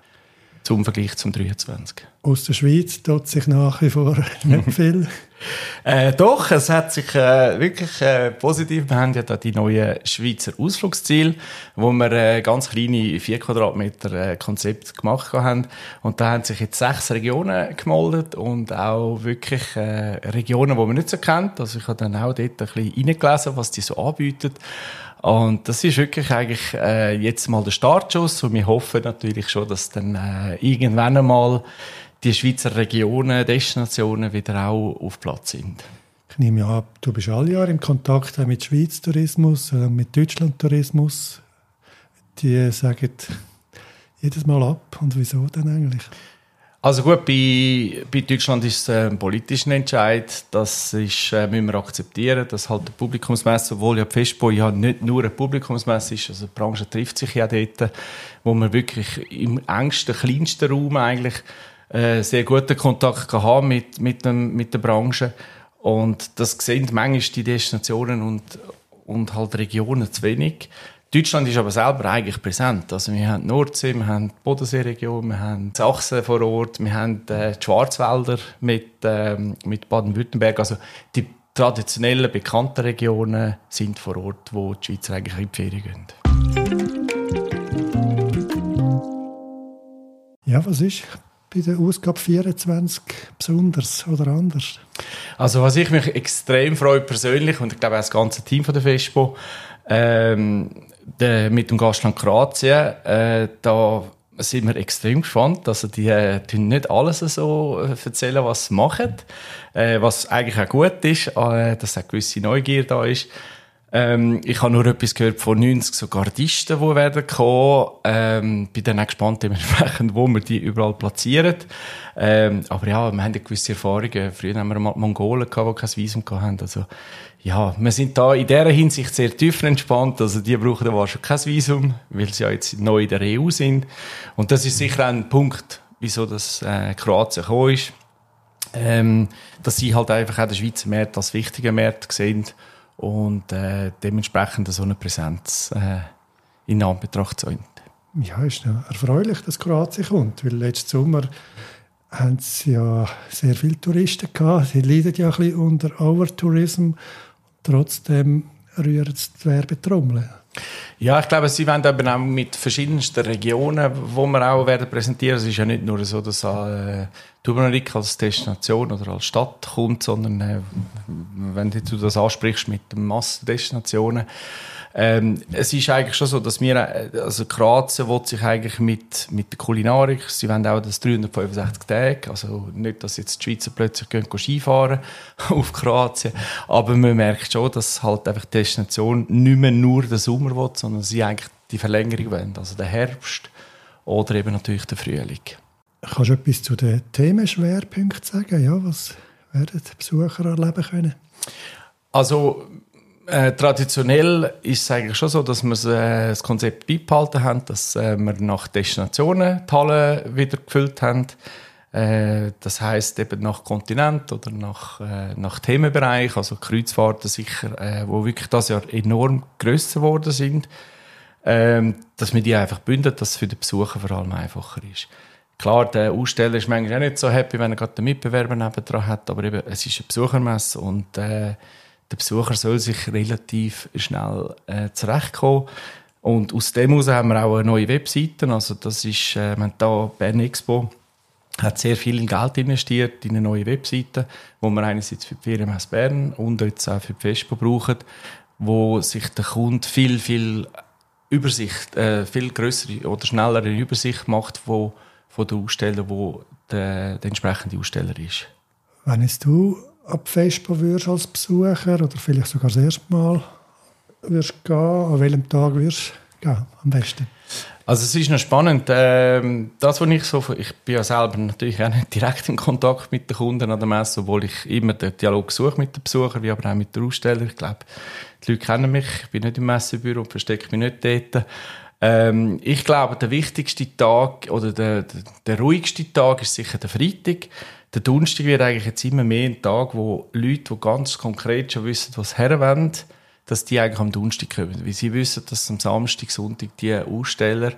zum 0.65 0.85
Vergleich 0.85 1.17
zum 1.17 1.33
23. 1.33 2.07
Aus 2.25 2.45
der 2.45 2.53
Schweiz 2.53 3.03
tut 3.03 3.27
sich 3.27 3.49
nach 3.49 3.83
wie 3.83 3.91
vor 3.91 4.17
nicht 4.45 4.71
viel. 4.73 5.09
äh, 5.83 6.13
doch, 6.13 6.53
es 6.53 6.71
hat 6.71 6.93
sich 6.93 7.17
äh, 7.17 7.59
wirklich 7.59 8.01
äh, 8.01 8.31
positiv. 8.31 8.89
Wir 8.89 8.97
haben 8.97 9.13
ja 9.13 9.23
da 9.23 9.37
die 9.37 9.51
neuen 9.51 9.99
Schweizer 10.05 10.53
Ausflugsziele, 10.57 11.35
wo 11.75 11.91
wir 11.91 12.13
äh, 12.13 12.41
ganz 12.41 12.71
kleine 12.71 13.19
4 13.19 13.41
Quadratmeter 13.41 14.13
äh, 14.13 14.37
Konzept 14.37 14.97
gemacht 14.97 15.33
haben. 15.33 15.67
Und 16.03 16.21
da 16.21 16.31
haben 16.31 16.45
sich 16.45 16.61
jetzt 16.61 16.79
sechs 16.79 17.11
Regionen 17.11 17.77
gemeldet 17.77 18.37
und 18.37 18.73
auch 18.73 19.25
wirklich 19.25 19.75
äh, 19.75 20.21
Regionen, 20.29 20.77
die 20.79 20.87
man 20.87 20.95
nicht 20.95 21.09
so 21.09 21.17
kennt. 21.17 21.59
Also 21.59 21.81
ich 21.81 21.89
habe 21.89 21.99
dann 21.99 22.15
auch 22.15 22.35
dort 22.35 22.39
ein 22.39 22.55
bisschen 22.57 22.93
reingelesen, 22.95 23.57
was 23.57 23.73
die 23.73 23.81
so 23.81 23.97
anbieten. 23.97 24.53
Und 25.23 25.69
das 25.69 25.83
ist 25.83 25.97
wirklich 25.99 26.31
eigentlich 26.31 26.73
äh, 26.75 27.17
jetzt 27.17 27.49
mal 27.49 27.65
der 27.65 27.73
Startschuss 27.73 28.45
und 28.45 28.55
wir 28.55 28.67
hoffen 28.67 29.03
natürlich 29.03 29.49
schon, 29.49 29.67
dass 29.67 29.91
dann 29.91 30.15
äh, 30.15 30.55
irgendwann 30.61 31.17
einmal 31.17 31.63
die 32.25 32.35
Schweizer 32.35 32.77
Regionen, 32.77 33.45
Destinationen 33.45 34.33
wieder 34.33 34.69
auch 34.69 34.97
auf 35.01 35.19
Platz 35.21 35.53
sind. 35.53 35.83
Ich 36.31 36.39
nehme 36.39 36.65
an, 36.65 36.85
du 37.01 37.13
bist 37.13 37.29
alle 37.29 37.53
Jahre 37.53 37.71
im 37.71 37.81
Kontakt 37.81 38.39
mit 38.39 38.65
Schweiz 38.65 39.01
Tourismus, 39.01 39.73
äh, 39.73 39.89
mit 39.89 40.17
Deutschland 40.17 40.59
Tourismus. 40.59 41.43
Die 42.39 42.71
sagen 42.73 43.11
jedes 44.21 44.47
Mal 44.47 44.63
ab. 44.63 44.99
Und 45.01 45.17
wieso 45.17 45.47
denn 45.47 45.69
eigentlich? 45.69 46.03
Also 46.81 47.03
gut, 47.03 47.25
bei, 47.27 48.05
bei 48.11 48.23
Deutschland 48.23 48.65
ist 48.65 48.89
es 48.89 48.91
ein 48.91 49.19
politischer 49.19 49.71
Entscheid. 49.71 50.45
Das 50.51 50.95
ist, 50.95 51.33
äh, 51.33 51.47
müssen 51.47 51.67
wir 51.67 51.75
akzeptieren, 51.75 52.47
dass 52.49 52.69
halt 52.69 52.81
eine 52.83 52.91
Publikumsmesse, 52.91 53.75
obwohl 53.75 53.99
ja 53.99 54.05
die 54.05 54.57
ja 54.57 54.71
nicht 54.71 55.03
nur 55.03 55.21
eine 55.21 55.31
Publikumsmesse 55.31 56.15
ist, 56.15 56.31
also 56.31 56.47
die 56.47 56.53
Branche 56.53 56.89
trifft 56.89 57.19
sich 57.19 57.35
ja 57.35 57.47
dort, 57.47 57.93
wo 58.43 58.55
man 58.55 58.73
wirklich 58.73 59.31
im 59.31 59.61
engsten, 59.69 60.15
kleinsten 60.15 60.73
Raum 60.73 60.97
eigentlich 60.97 61.35
äh, 61.93 62.23
sehr 62.23 62.45
guten 62.45 62.77
Kontakt 62.77 63.33
haben 63.33 63.69
mit, 63.69 64.01
mit, 64.01 64.25
dem, 64.25 64.55
mit 64.55 64.73
der 64.73 64.79
Branche. 64.79 65.33
Und 65.81 66.39
das 66.39 66.53
sehen 66.53 66.89
manchmal 66.93 67.21
die 67.21 67.45
Destinationen 67.45 68.23
und, 68.23 68.59
und 69.05 69.35
halt 69.35 69.59
Regionen 69.59 70.11
zu 70.11 70.23
wenig. 70.23 70.71
Deutschland 71.13 71.47
ist 71.47 71.59
aber 71.59 71.71
selber 71.71 72.07
eigentlich 72.07 72.41
präsent. 72.41 72.91
Also 72.91 73.13
wir 73.13 73.29
haben 73.29 73.43
die 73.43 73.49
Nordsee, 73.49 73.93
wir 73.93 74.07
haben 74.07 74.29
die 74.29 74.35
Bodenseeregion, 74.43 75.29
wir 75.29 75.41
haben 75.41 75.73
Sachsen 75.77 76.23
vor 76.23 76.41
Ort, 76.41 76.81
wir 76.81 76.95
haben 76.95 77.27
äh, 77.29 77.53
die 77.53 77.63
Schwarzwälder 77.63 78.39
mit, 78.61 79.05
ähm, 79.05 79.57
mit 79.67 79.91
Baden-Württemberg. 79.91 80.59
Also 80.59 80.79
die 81.15 81.27
traditionellen, 81.53 82.33
bekannten 82.33 82.81
Regionen 82.81 83.57
sind 83.69 83.99
vor 83.99 84.17
Ort, 84.17 84.55
wo 84.55 84.73
die 84.73 84.87
Schweizer 84.87 85.15
eigentlich 85.15 85.39
in 85.39 85.51
die 85.53 85.57
Ferien 85.57 85.83
gehen. 85.83 86.07
Ja, 90.47 90.65
was 90.65 90.81
ist 90.81 91.03
bei 91.53 91.61
der 91.61 91.79
Ausgabe 91.79 92.19
24 92.19 93.03
besonders 93.39 94.07
oder 94.07 94.29
anders? 94.29 94.79
Also 95.39 95.63
was 95.63 95.77
ich 95.77 95.91
mich 95.91 96.15
extrem 96.15 96.77
freue 96.77 97.01
persönlich 97.01 97.61
und 97.61 97.73
ich 97.73 97.81
glaube 97.81 97.97
auch 97.97 98.01
das 98.01 98.11
ganze 98.11 98.43
Team 98.43 98.65
von 98.65 98.75
der 98.75 98.83
FESPO, 98.83 99.37
ähm, 99.89 100.71
der, 101.21 101.51
mit 101.51 101.71
dem 101.71 101.79
Gastland 101.79 102.17
Kroatien, 102.17 102.95
äh, 103.05 103.49
da 103.61 104.05
sind 104.39 104.67
wir 104.67 104.77
extrem 104.77 105.23
gespannt. 105.23 105.69
Also 105.69 105.89
die 105.89 106.09
äh, 106.09 106.41
tun 106.41 106.69
nicht 106.69 106.91
alles 106.91 107.19
so 107.19 107.81
äh, 107.83 107.97
erzählen, 108.05 108.45
was 108.45 108.67
sie 108.67 108.75
machen, 108.75 109.15
äh, 109.75 110.01
was 110.01 110.27
eigentlich 110.31 110.59
auch 110.59 110.69
gut 110.69 111.05
ist, 111.05 111.29
äh, 111.29 111.77
dass 111.77 111.97
eine 111.97 112.07
gewisse 112.09 112.41
Neugier 112.41 112.85
da 112.85 113.05
ist. 113.05 113.29
Ähm, 113.95 114.41
ich 114.45 114.63
habe 114.63 114.73
nur 114.73 114.87
etwas 114.87 115.15
gehört 115.15 115.39
von 115.39 115.61
90 115.61 115.95
so 115.95 116.09
Gardisten, 116.09 116.79
die 116.81 116.95
werden 116.95 117.27
kommen. 117.27 117.91
Ähm, 118.05 118.69
bin 118.73 118.85
dann 118.85 118.99
auch 118.99 119.07
gespannt 119.07 119.43
dementsprechend, 119.43 120.15
wo 120.15 120.27
wir 120.29 120.41
die 120.41 120.57
überall 120.57 120.95
platzieren. 120.95 121.57
Ähm, 122.17 122.63
aber 122.71 122.89
ja, 122.89 123.13
wir 123.13 123.23
haben 123.23 123.35
eine 123.35 123.41
gewisse 123.41 123.73
Erfahrungen. 123.73 124.33
Früher 124.33 124.55
haben 124.55 124.69
wir 124.69 124.79
mal 124.79 124.95
Mongolen 124.97 125.49
gehabt, 125.49 125.79
die 125.79 125.81
kein 125.81 125.97
Visum 125.97 126.25
hatten. 126.31 126.61
Also, 126.63 126.87
ja, 127.43 127.75
wir 127.79 127.93
sind 127.93 128.17
da 128.17 128.33
in 128.33 128.47
dieser 128.47 128.71
Hinsicht 128.71 129.15
sehr 129.15 129.37
tiefenentspannt. 129.37 130.23
Also, 130.23 130.41
die 130.41 130.57
brauchen 130.57 130.87
da 130.87 131.07
schon 131.07 131.21
kein 131.21 131.45
Visum, 131.45 131.95
weil 132.09 132.33
sie 132.33 132.45
ja 132.45 132.51
jetzt 132.51 132.81
neu 132.81 133.03
in 133.03 133.09
der 133.11 133.21
EU 133.21 133.51
sind. 133.51 133.87
Und 134.37 134.51
das 134.51 134.65
ist 134.65 134.79
sicher 134.79 135.07
ein 135.07 135.29
Punkt, 135.29 135.83
wieso 136.01 136.25
das 136.25 136.63
äh, 136.63 136.95
Kroatien 136.95 137.43
gekommen 137.43 137.75
ist. 137.75 137.93
Ähm, 138.75 139.29
dass 139.63 139.77
sie 139.77 139.95
halt 139.95 140.11
einfach 140.11 140.39
auch 140.43 140.49
den 140.49 140.57
Schweizer 140.57 140.89
Markt 140.89 141.19
als 141.19 141.35
wichtigen 141.35 141.75
Markt 141.75 142.11
sehen 142.11 142.47
und 142.97 143.53
äh, 143.53 143.93
dementsprechend 144.03 144.69
so 144.69 144.83
eine 144.83 144.95
Präsenz 144.95 145.73
äh, 145.75 146.01
in 146.67 146.83
Anbetracht 146.83 147.41
ziehen. 147.41 147.59
Ja, 148.15 148.45
ist 148.45 148.65
ja 148.65 148.85
erfreulich, 148.89 149.41
dass 149.41 149.59
Kroatien 149.59 150.07
kommt, 150.07 150.45
weil 150.45 150.55
letzten 150.55 150.91
Sommer 150.91 151.23
haben 152.11 152.39
sie 152.41 152.73
ja 152.73 153.09
sehr 153.31 153.55
viele 153.55 153.81
Touristen 153.81 154.29
gehabt. 154.33 154.69
Sie 154.69 154.83
leiden 154.83 155.15
ja 155.17 155.31
ein 155.31 155.37
bisschen 155.37 155.57
unter 155.57 156.01
Overtourism. 156.01 156.93
Trotzdem 157.63 158.45
rühren 158.77 159.15
sie 159.15 159.31
die 159.41 159.45
Werbetrommel. 159.47 160.29
Ja, 160.99 161.19
ich 161.19 161.29
glaube, 161.29 161.49
sie 161.49 161.67
werden 161.67 161.85
eben 161.85 162.09
auch 162.09 162.19
mit 162.19 162.55
verschiedensten 162.55 163.25
Regionen, 163.25 163.91
wo 164.15 164.27
wir 164.27 164.53
auch 164.53 164.67
werden 164.67 164.89
präsentieren. 164.89 165.37
Es 165.37 165.45
ist 165.45 165.57
ja 165.57 165.65
nicht 165.65 165.83
nur 165.83 166.05
so, 166.05 166.21
dass 166.21 166.45
äh, 166.45 167.07
als 167.97 168.17
Destination 168.17 168.93
oder 168.93 169.13
als 169.13 169.25
Stadt 169.25 169.67
kommt, 169.75 170.03
sondern 170.03 170.41
äh, 170.41 170.61
wenn 171.55 171.71
du 171.71 171.97
das 171.97 172.17
ansprichst 172.17 172.69
mit 172.69 172.83
Massendestinationen, 172.95 174.27
ähm, 174.95 175.41
es 175.53 175.73
ist 175.73 175.89
eigentlich 175.89 176.15
schon 176.15 176.27
so, 176.27 176.39
dass 176.39 176.61
wir, 176.61 176.77
äh, 176.77 177.19
also 177.19 177.47
Kroatien 177.47 178.09
will 178.09 178.21
sich 178.25 178.43
eigentlich 178.43 178.79
mit, 178.79 179.31
mit 179.31 179.53
der 179.53 179.59
Kulinarik, 179.59 180.29
sie 180.29 180.49
wollen 180.49 180.67
auch 180.67 180.81
das 180.81 181.01
365 181.01 181.85
Tage, 181.85 182.31
also 182.31 182.69
nicht, 182.75 183.03
dass 183.03 183.17
jetzt 183.17 183.39
die 183.39 183.45
Schweizer 183.45 183.71
plötzlich 183.75 184.09
gehen, 184.11 184.25
gehen 184.29 184.39
Skifahren 184.39 185.01
auf 185.49 185.73
Kroatien, 185.73 186.33
aber 186.69 186.95
man 186.95 187.17
merkt 187.17 187.53
schon, 187.53 187.71
dass 187.71 188.03
halt 188.03 188.29
einfach 188.29 188.45
die 188.45 188.59
Destination 188.59 189.27
nicht 189.29 189.59
mehr 189.59 189.71
nur 189.71 190.03
den 190.03 190.19
Sommer 190.19 190.55
will, 190.55 190.71
sondern 190.75 191.03
sie 191.03 191.23
eigentlich 191.23 191.49
die 191.71 191.79
Verlängerung 191.79 192.31
wollen, 192.31 192.55
also 192.57 192.77
den 192.77 192.87
Herbst 192.87 193.51
oder 194.05 194.35
eben 194.35 194.53
natürlich 194.53 194.85
den 194.85 194.99
Frühling. 194.99 195.41
Kannst 196.03 196.31
du 196.31 196.35
etwas 196.35 196.63
zu 196.63 196.77
den 196.77 197.01
Themenschwerpunkten 197.13 198.23
sagen? 198.23 198.63
Ja, 198.63 198.73
was 198.85 199.15
werden 199.53 199.81
die 199.83 199.97
Besucher 199.97 200.45
erleben 200.45 200.83
können? 200.83 201.15
Also 202.11 202.67
äh, 203.27 203.53
traditionell 203.53 204.55
ist 204.63 204.83
es 204.83 204.91
eigentlich 204.91 205.17
schon 205.17 205.29
so, 205.29 205.43
dass 205.43 205.63
wir 205.63 205.73
äh, 205.73 206.29
das 206.29 206.43
Konzept 206.43 206.87
beibehalten 206.87 207.43
haben, 207.43 207.65
dass 207.65 207.97
äh, 207.97 208.17
wir 208.17 208.35
nach 208.41 208.69
Destinationen 208.69 209.63
die 209.67 209.73
Halle 209.73 210.25
wieder 210.35 210.59
gefüllt 210.59 211.03
haben. 211.03 211.27
Das 211.95 212.81
heißt 212.81 213.19
eben 213.19 213.43
nach 213.43 213.65
Kontinent 213.65 214.33
oder 214.33 214.51
nach, 214.51 214.99
nach 215.37 215.59
Themenbereich, 215.59 216.39
also 216.39 216.57
Kreuzfahrten 216.57 217.29
sicher, 217.29 217.79
äh, 217.79 218.09
wo 218.09 218.25
wirklich 218.25 218.49
das 218.49 218.71
Jahr 218.71 218.81
enorm 218.91 219.45
grösser 219.59 220.01
geworden 220.01 220.33
sind, 220.33 220.71
ähm, 221.45 221.97
dass 222.17 222.33
wir 222.33 222.41
die 222.41 222.55
einfach 222.55 222.79
bündeln, 222.79 223.15
dass 223.15 223.33
es 223.33 223.37
für 223.37 223.47
den 223.47 223.59
Besucher 223.59 224.01
vor 224.01 224.11
allem 224.17 224.33
einfacher 224.33 224.81
ist. 224.91 225.07
Klar, 225.59 225.91
der 225.91 226.13
Aussteller 226.13 226.55
ist 226.55 226.67
manchmal 226.67 226.97
auch 226.97 227.01
nicht 227.01 227.19
so 227.19 227.29
happy, 227.29 227.59
wenn 227.59 227.73
er 227.73 227.77
gerade 227.77 227.93
den 227.93 228.07
Mitbewerber 228.07 228.57
nebendran 228.57 229.07
hat, 229.07 229.29
aber 229.29 229.45
eben, 229.45 229.63
es 229.67 229.85
ist 229.85 229.99
eine 229.99 230.07
Besuchermesse 230.07 230.81
und 230.81 231.19
der 232.13 232.17
Besucher 232.17 232.55
soll 232.55 232.79
sich 232.79 233.13
relativ 233.13 233.89
schnell 233.97 234.55
äh, 234.67 234.91
zurechtkommen. 234.93 235.67
Und 236.21 236.53
aus 236.53 236.73
dem 236.73 236.91
heraus 236.91 237.09
haben 237.09 237.31
wir 237.31 237.45
auch 237.45 237.57
eine 237.57 237.65
neue 237.65 237.89
Webseite. 237.89 238.49
Also 238.49 238.75
das 238.75 239.05
ist, 239.05 239.35
äh, 239.37 239.57
wir 239.57 239.65
haben 239.65 240.11
Bern 240.19 240.41
Expo 240.41 240.91
hat 241.61 241.79
sehr 241.79 241.97
viel 241.97 242.25
Geld 242.27 242.59
investiert 242.59 243.25
in 243.25 243.33
eine 243.33 243.43
neue 243.43 243.67
Webseite, 243.67 244.27
wo 244.61 244.71
wir 244.71 244.83
einerseits 244.83 245.25
für 245.25 245.35
die 245.35 245.43
Ferienmesse 245.43 245.89
Bern 245.89 246.33
und 246.33 246.61
jetzt 246.61 246.89
auch 246.89 247.03
für 247.03 247.13
die 247.13 247.21
Fespo 247.21 247.57
brauchen, 247.57 247.99
wo 248.59 249.01
sich 249.01 249.29
der 249.29 249.45
Kunde 249.45 249.87
viel, 249.87 250.19
viel 250.19 250.67
Übersicht, 251.29 251.97
äh, 251.97 252.27
viel 252.27 252.51
größere 252.51 253.07
oder 253.09 253.27
schnellere 253.27 253.69
Übersicht 253.69 254.29
macht 254.29 254.59
von, 254.59 254.93
von 255.29 255.47
der 255.47 255.59
Aussteller, 255.59 256.09
wo 256.09 256.45
der, 256.71 257.19
der 257.19 257.29
entsprechende 257.29 257.79
Aussteller 257.79 258.19
ist. 258.19 258.47
Wenn 259.05 259.23
es 259.23 259.39
du 259.39 259.77
ab 260.07 260.29
Vespa 260.29 260.79
würdest 260.79 261.09
als 261.09 261.27
Besucher 261.27 261.95
oder 261.95 262.17
vielleicht 262.17 262.49
sogar 262.49 262.71
das 262.71 262.83
erste 262.83 263.03
Mal 263.09 263.43
würdest 264.23 264.65
gehen, 264.65 264.77
an 264.77 265.21
welchem 265.21 265.49
Tag 265.49 265.75
würdest 265.75 266.13
du 266.41 266.49
gehen, 266.49 266.67
am 266.83 266.91
besten? 266.91 267.27
Also 267.85 268.05
es 268.05 268.15
ist 268.15 268.31
noch 268.31 268.39
spannend. 268.39 268.85
Ähm, 268.89 269.73
das, 269.81 270.01
was 270.01 270.09
ich 270.09 270.25
so, 270.25 270.45
ich 270.57 270.73
bin 270.85 270.95
ja 270.95 271.03
selber 271.03 271.37
natürlich 271.37 271.83
auch 271.83 271.89
nicht 271.89 272.15
direkt 272.15 272.49
in 272.49 272.57
Kontakt 272.57 273.11
mit 273.11 273.29
den 273.29 273.37
Kunden 273.37 273.71
an 273.71 273.81
der 273.81 273.89
Messe, 273.89 274.21
obwohl 274.21 274.45
ich 274.45 274.71
immer 274.71 274.95
den 274.95 275.17
Dialog 275.17 275.51
suche 275.51 275.81
mit 275.81 275.97
den 275.97 276.03
Besuchern, 276.03 276.43
wie 276.43 276.51
aber 276.51 276.71
auch 276.71 276.75
mit 276.75 276.95
den 276.95 277.05
Ausstellern. 277.05 277.49
Ich 277.49 277.57
glaube, 277.57 277.81
die 278.45 278.53
Leute 278.53 278.65
kennen 278.65 278.91
mich. 278.91 279.07
Ich 279.25 279.31
bin 279.31 279.43
nicht 279.43 279.59
im 279.59 279.67
Messebüro 279.67 280.21
und 280.21 280.31
verstecke 280.31 280.69
mich 280.77 280.79
nicht 281.03 281.05
dort. 281.05 281.45
Ähm, 282.03 282.61
ich 282.63 282.85
glaube, 282.85 283.17
der 283.17 283.31
wichtigste 283.31 283.97
Tag 283.97 284.49
oder 284.51 284.73
der, 284.73 285.03
der, 285.05 285.23
der 285.47 285.59
ruhigste 285.59 286.13
Tag 286.13 286.43
ist 286.43 286.55
sicher 286.55 286.77
der 286.77 286.91
Freitag 286.91 287.49
der 287.95 288.01
Donnerstag 288.01 288.47
wird 288.47 288.63
eigentlich 288.63 288.87
jetzt 288.87 289.05
immer 289.05 289.25
mehr 289.25 289.49
ein 289.49 289.61
Tag, 289.61 289.95
wo 289.95 290.31
Leute, 290.33 290.75
die 290.75 290.81
ganz 290.81 291.19
konkret 291.19 291.73
schon 291.73 291.85
wissen, 291.85 292.13
was 292.17 292.39
her 292.39 292.59
wollen, 292.59 292.93
dass 293.45 293.65
die 293.67 293.79
eigentlich 293.79 294.01
am 294.01 294.13
Donnerstag 294.13 294.51
kommen. 294.55 294.87
Weil 294.87 294.93
sie 294.95 295.13
wissen, 295.13 295.45
dass 295.49 295.71
am 295.71 295.79
Samstag, 295.79 296.31
Sonntag 296.31 296.77
die 296.79 296.95
Aussteller 296.95 297.73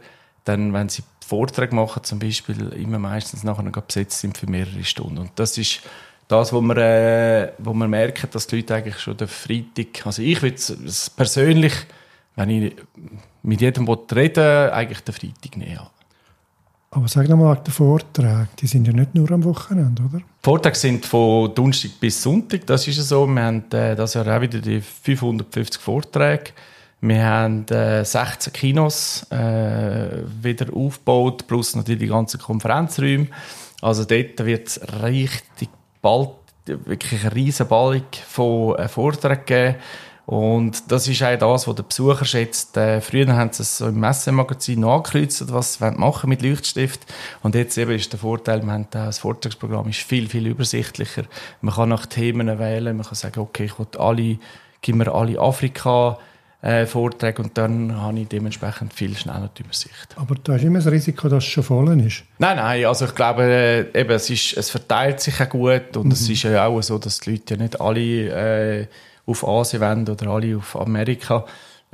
dann, 0.45 0.73
wenn 0.73 0.89
sie 0.89 1.03
Vorträge 1.27 1.75
machen, 1.75 2.05
zum 2.05 2.19
Beispiel, 2.19 2.69
immer 2.75 2.99
meistens 2.99 3.45
nachher 3.45 3.65
besetzt 3.65 4.21
sind 4.21 4.39
für 4.39 4.47
mehrere 4.47 4.85
Stunden. 4.85 5.19
Und 5.19 5.31
das 5.37 5.59
ist 5.59 5.81
das, 6.29 6.53
wo 6.53 6.61
wir, 6.61 6.77
äh, 6.77 7.53
wo 7.59 7.73
wir 7.73 7.89
merken, 7.89 8.29
dass 8.31 8.47
die 8.47 8.57
Leute 8.57 8.75
eigentlich 8.75 9.01
schon 9.01 9.17
den 9.17 9.27
Freitag, 9.27 10.07
also 10.07 10.23
ich 10.23 10.43
würde 10.43 10.61
persönlich, 11.17 11.73
wenn 12.37 12.51
ich 12.51 12.77
mit 13.43 13.61
jedem 13.61 13.89
reden 13.89 14.71
eigentlich 14.71 15.01
den 15.01 15.15
Freitag 15.15 15.57
nehmen. 15.57 15.81
Aber 16.91 17.09
sag 17.09 17.29
nochmal, 17.29 17.61
die 17.67 17.73
Vorträge, 17.73 18.49
die 18.61 18.69
sind 18.69 18.87
ja 18.87 18.93
nicht 18.93 19.17
nur 19.17 19.29
am 19.33 19.43
Wochenende, 19.43 20.03
oder? 20.03 20.19
Die 20.19 20.25
Vorträge 20.43 20.77
sind 20.77 21.05
von 21.05 21.53
Donnerstag 21.53 21.91
bis 21.99 22.23
Sonntag, 22.23 22.67
das 22.67 22.87
ist 22.87 22.97
so. 23.09 23.27
Wir 23.27 23.43
haben 23.43 23.65
äh, 23.73 23.97
das 23.97 24.15
Jahr 24.15 24.29
auch 24.29 24.41
wieder 24.41 24.61
die 24.61 24.81
550 24.81 25.81
Vorträge. 25.81 26.53
Wir 27.01 27.25
haben 27.25 27.67
äh, 27.67 28.05
16 28.05 28.53
Kinos 28.53 29.27
äh, 29.31 30.23
wieder 30.41 30.73
aufgebaut, 30.73 31.47
plus 31.49 31.75
natürlich 31.75 32.03
die 32.03 32.07
ganzen 32.07 32.41
Konferenzräume. 32.41 33.27
Also 33.83 34.05
dort 34.05 34.45
wird 34.45 34.69
es 34.69 34.81
richtig 35.03 35.69
bald 36.01 36.31
wirklich 36.67 37.25
eine 37.25 37.35
riesen 37.35 37.69
Ballung 37.69 38.05
von 38.27 38.77
äh, 38.77 38.89
Vorträgen 38.89 39.45
geben. 39.45 39.75
Und 40.27 40.91
das 40.91 41.07
ist 41.07 41.23
auch 41.23 41.37
das, 41.37 41.69
was 41.69 41.75
der 41.75 41.83
Besucher 41.83 42.25
schätzt. 42.25 42.77
Äh, 42.77 43.01
früher 43.03 43.37
haben 43.37 43.53
sie 43.53 43.63
es 43.63 43.79
so 43.79 43.89
im 43.89 44.01
Messemagazin 44.01 44.83
angekreuzt, 44.83 45.53
was 45.53 45.75
sie 45.75 45.91
machen 45.91 46.31
mit 46.31 46.41
Leuchtstift. 46.41 47.01
Und 47.43 47.55
jetzt 47.55 47.77
eben 47.77 47.93
ist 47.93 48.13
der 48.13 48.21
Vorteil, 48.21 48.63
wir 48.63 48.73
haben 48.73 48.87
das 48.91 49.19
Vortragsprogramm 49.19 49.89
ist 49.89 50.01
viel, 50.01 50.29
viel 50.29 50.47
übersichtlicher. 50.47 51.25
Man 51.61 51.75
kann 51.75 51.91
nach 51.91 52.07
Themen 52.07 52.59
wählen, 52.59 52.97
man 52.97 53.05
kann 53.05 53.17
sagen, 53.17 53.41
okay, 53.41 53.65
ich 53.65 53.79
will 53.79 53.87
alle, 53.99 54.39
gib 54.81 54.97
mir 54.97 55.13
alle 55.13 55.39
Afrika, 55.39 56.19
äh, 56.63 56.87
Vorträge 56.87 57.43
und 57.43 57.59
dann 57.59 58.01
habe 58.01 58.21
ich 58.21 58.29
dementsprechend 58.29 58.95
viel 58.95 59.15
schneller 59.19 59.51
die 59.55 59.63
Übersicht. 59.63 60.17
Aber 60.17 60.35
da 60.43 60.57
ist 60.57 60.65
immer 60.65 60.79
das 60.79 60.91
Risiko, 60.91 61.29
dass 61.29 61.45
es 61.45 61.51
schon 61.51 61.63
voll 61.63 62.01
ist. 62.01 62.25
Nein, 62.39 62.57
nein, 62.57 62.87
also 62.87 63.05
ich 63.05 63.15
glaube, 63.15 63.43
äh, 63.43 64.01
eben, 64.01 64.13
es, 64.13 64.31
ist, 64.31 64.57
es 64.57 64.71
verteilt 64.71 65.21
sich 65.21 65.39
auch 65.43 65.49
gut 65.51 65.95
und 65.99 66.07
mhm. 66.07 66.13
es 66.13 66.27
ist 66.27 66.43
ja 66.45 66.67
auch 66.67 66.81
so, 66.81 66.97
dass 66.97 67.21
die 67.21 67.33
Leute 67.33 67.55
ja 67.55 67.63
nicht 67.63 67.79
alle 67.79 68.81
äh, 68.81 68.87
auf 69.27 69.47
Asien 69.47 69.81
wollen 69.81 70.09
oder 70.09 70.27
alle 70.29 70.57
auf 70.57 70.77
Amerika. 70.81 71.45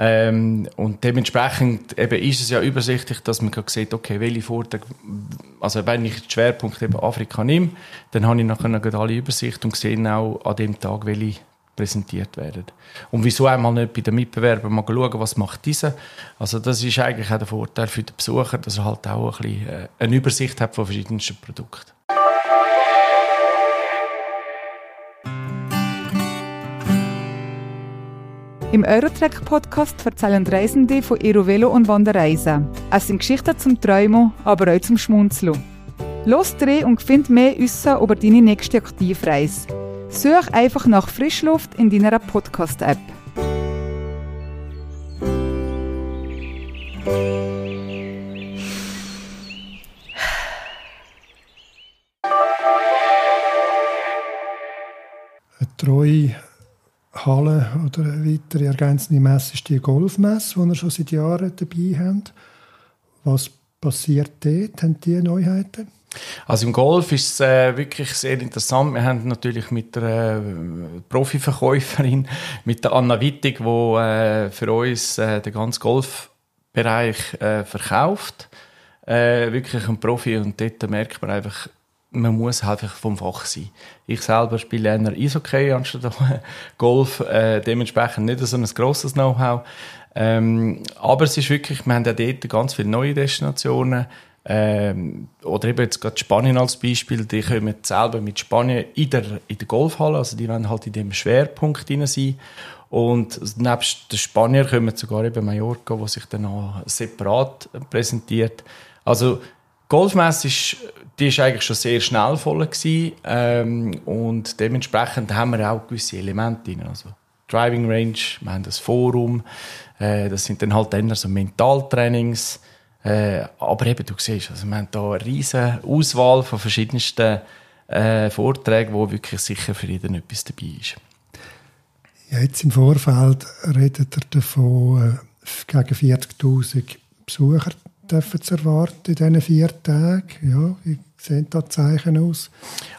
Ähm, 0.02 0.66
und 0.76 1.04
dementsprechend 1.04 1.98
eben 1.98 2.22
ist 2.22 2.40
es 2.40 2.48
ja 2.48 2.62
übersichtlich, 2.62 3.20
dass 3.20 3.42
man 3.42 3.52
sieht, 3.66 3.92
okay, 3.92 4.18
welche 4.18 4.40
Vorträge, 4.40 4.86
also 5.60 5.84
wenn 5.84 6.06
ich 6.06 6.22
den 6.22 6.30
Schwerpunkt 6.30 6.80
eben 6.80 6.98
Afrika 6.98 7.44
nehme, 7.44 7.70
dann 8.12 8.26
habe 8.26 8.40
ich 8.40 8.46
nachher 8.46 8.94
alle 8.94 9.12
Übersicht 9.12 9.62
und 9.64 9.76
sehe 9.76 9.98
auch 10.10 10.42
an 10.44 10.56
dem 10.56 10.80
Tag, 10.80 11.04
welche 11.04 11.40
präsentiert 11.76 12.36
werden. 12.36 12.64
Und 13.10 13.24
wieso 13.24 13.46
einmal 13.46 13.72
nicht 13.72 13.92
bei 13.92 14.00
den 14.00 14.14
Mitbewerbern 14.14 14.72
mal 14.72 14.84
schauen, 14.86 15.20
was 15.20 15.36
macht 15.36 15.64
diese? 15.64 15.96
Also 16.38 16.58
das 16.58 16.82
ist 16.82 16.98
eigentlich 16.98 17.30
auch 17.30 17.38
der 17.38 17.46
Vorteil 17.46 17.86
für 17.86 18.02
den 18.02 18.16
Besucher, 18.16 18.58
dass 18.58 18.78
er 18.78 18.84
halt 18.84 19.06
auch 19.06 19.40
ein 19.40 19.42
bisschen 19.42 19.68
äh, 19.68 19.88
eine 19.98 20.16
Übersicht 20.16 20.60
hat 20.60 20.74
von 20.74 20.86
verschiedensten 20.86 21.36
Produkten. 21.36 21.90
Im 28.72 28.84
Eurotrack-Podcast 28.84 30.06
erzählen 30.06 30.46
Reisende 30.46 31.02
von 31.02 31.18
ihrer 31.18 31.44
Velo- 31.44 31.70
und 31.70 31.88
Wanderreise. 31.88 32.64
Es 32.92 33.08
sind 33.08 33.18
Geschichten 33.18 33.58
zum 33.58 33.80
Träumen, 33.80 34.32
aber 34.44 34.72
auch 34.72 34.80
zum 34.80 34.96
Schmunzeln. 34.96 35.60
Los 36.24 36.56
dreh 36.56 36.84
und 36.84 37.02
find 37.02 37.28
mehr 37.30 37.58
Wissen 37.58 37.98
über 38.00 38.14
deine 38.14 38.40
nächste 38.40 38.78
Aktivreise. 38.78 39.66
Such 40.08 40.52
einfach 40.52 40.86
nach 40.86 41.08
Frischluft 41.08 41.74
in 41.80 41.90
deiner 41.90 42.20
Podcast-App. 42.20 42.98
Eine 55.58 55.76
treue 55.76 56.36
Halle 57.26 57.70
oder 57.86 58.02
eine 58.02 58.24
weitere 58.24 58.66
ergänzende 58.66 59.20
Messe 59.20 59.54
ist 59.54 59.68
die 59.68 59.78
Golfmesse, 59.78 60.54
die 60.60 60.66
wir 60.66 60.74
schon 60.74 60.90
seit 60.90 61.10
Jahren 61.10 61.52
dabei 61.56 61.98
haben. 61.98 62.24
Was 63.24 63.50
passiert 63.80 64.32
dort? 64.40 64.82
Haben 64.82 65.00
die 65.00 65.22
Neuheiten? 65.22 65.88
Also 66.46 66.66
im 66.66 66.72
Golf 66.72 67.12
ist 67.12 67.34
es 67.34 67.40
äh, 67.40 67.76
wirklich 67.76 68.12
sehr 68.14 68.40
interessant. 68.40 68.94
Wir 68.94 69.04
haben 69.04 69.28
natürlich 69.28 69.70
mit 69.70 69.94
der 69.94 70.38
äh, 70.38 71.00
Profiverkäuferin, 71.08 72.26
mit 72.64 72.84
der 72.84 72.92
Anna 72.92 73.20
Wittig, 73.20 73.58
die 73.58 73.64
äh, 73.64 74.50
für 74.50 74.72
uns 74.72 75.18
äh, 75.18 75.40
den 75.40 75.52
ganzen 75.52 75.80
Golfbereich 75.80 77.34
äh, 77.40 77.64
verkauft. 77.64 78.48
Äh, 79.06 79.52
wirklich 79.52 79.88
ein 79.88 80.00
Profi 80.00 80.36
und 80.36 80.60
dort 80.60 80.88
merkt 80.90 81.22
man 81.22 81.30
einfach, 81.30 81.68
man 82.10 82.36
muss 82.36 82.64
halt 82.64 82.82
einfach 82.82 82.96
vom 82.96 83.16
Fach 83.16 83.44
sein. 83.44 83.70
Ich 84.06 84.22
selber 84.22 84.58
spiele 84.58 84.88
eher 84.88 85.12
Eishockey 85.12 85.72
anstatt 85.72 86.12
Golf, 86.78 87.20
äh, 87.20 87.60
dementsprechend 87.60 88.26
nicht 88.26 88.40
so 88.40 88.56
ein 88.56 88.64
grosses 88.64 89.14
Know-how. 89.14 89.62
Ähm, 90.14 90.82
aber 90.96 91.24
es 91.24 91.36
ist 91.36 91.50
wirklich, 91.50 91.86
wir 91.86 91.94
haben 91.94 92.04
ja 92.04 92.12
dort 92.12 92.48
ganz 92.48 92.74
viele 92.74 92.88
neue 92.88 93.14
Destinationen. 93.14 94.06
Ähm, 94.44 95.28
oder 95.44 95.68
eben 95.68 95.82
jetzt 95.82 96.00
gerade 96.00 96.18
Spanien 96.18 96.56
als 96.56 96.76
Beispiel, 96.76 97.26
die 97.26 97.42
kommen 97.42 97.74
selber 97.82 98.20
mit 98.20 98.38
Spanien 98.38 98.86
in 98.94 99.10
der, 99.10 99.24
in 99.46 99.58
der 99.58 99.66
Golfhalle, 99.66 100.16
also 100.16 100.36
die 100.36 100.48
wollen 100.48 100.68
halt 100.68 100.86
in 100.86 100.94
dem 100.94 101.12
Schwerpunkt 101.12 101.88
drin 101.88 102.06
sein. 102.06 102.38
Und 102.88 103.56
nebst 103.56 104.10
den 104.10 104.18
Spaniern 104.18 104.66
kommen 104.66 104.96
sogar 104.96 105.24
eben 105.24 105.44
Mallorca, 105.44 105.96
wo 105.96 106.08
sich 106.08 106.24
dann 106.24 106.46
auch 106.46 106.82
separat 106.86 107.68
präsentiert. 107.88 108.64
Also 109.04 109.40
Golfmesse 109.90 110.46
ist, 110.46 110.76
die 111.18 111.28
ist 111.28 111.40
eigentlich 111.40 111.64
schon 111.64 111.76
sehr 111.76 112.00
schnell 112.00 112.36
voll 112.36 112.64
gewesen, 112.64 113.12
ähm, 113.24 114.00
und 114.06 114.58
dementsprechend 114.58 115.34
haben 115.34 115.50
wir 115.50 115.70
auch 115.70 115.86
gewisse 115.86 116.16
Elemente 116.16 116.70
drin. 116.70 116.86
Also 116.88 117.10
Driving 117.48 117.90
Range, 117.90 118.18
wir 118.40 118.52
haben 118.52 118.62
das 118.62 118.78
Forum, 118.78 119.42
äh, 119.98 120.28
das 120.28 120.44
sind 120.44 120.62
dann 120.62 120.72
halt 120.72 120.92
dann 120.92 121.12
so 121.14 121.28
Mentaltrainings, 121.28 122.60
äh, 123.02 123.42
aber 123.58 123.86
eben, 123.86 124.06
du 124.06 124.14
siehst, 124.16 124.50
also 124.50 124.64
wir 124.64 124.76
haben 124.76 124.88
hier 124.92 125.02
eine 125.02 125.26
riesige 125.26 125.80
Auswahl 125.84 126.44
von 126.44 126.60
verschiedensten 126.60 127.40
äh, 127.88 128.30
Vorträgen, 128.30 128.94
wo 128.94 129.10
wirklich 129.10 129.40
sicher 129.40 129.74
für 129.74 129.88
jeden 129.88 130.14
etwas 130.14 130.44
dabei 130.44 130.68
ist. 130.80 130.94
Jetzt 132.30 132.62
im 132.62 132.70
Vorfeld 132.70 133.44
redet 133.74 134.16
er 134.16 134.22
davon, 134.30 135.18
äh, 135.18 135.62
gegen 135.66 135.94
40'000 135.94 136.96
Besucher 137.26 137.72
dürfen 138.10 138.40
zu 138.40 138.54
erwarten 138.54 139.10
in 139.10 139.14
diesen 139.14 139.40
vier 139.40 139.82
Tagen. 139.82 140.22
Ja, 140.42 140.76
wie 140.84 140.98
sehen 141.16 141.46
da 141.50 141.68
Zeichen 141.68 142.18
aus? 142.18 142.50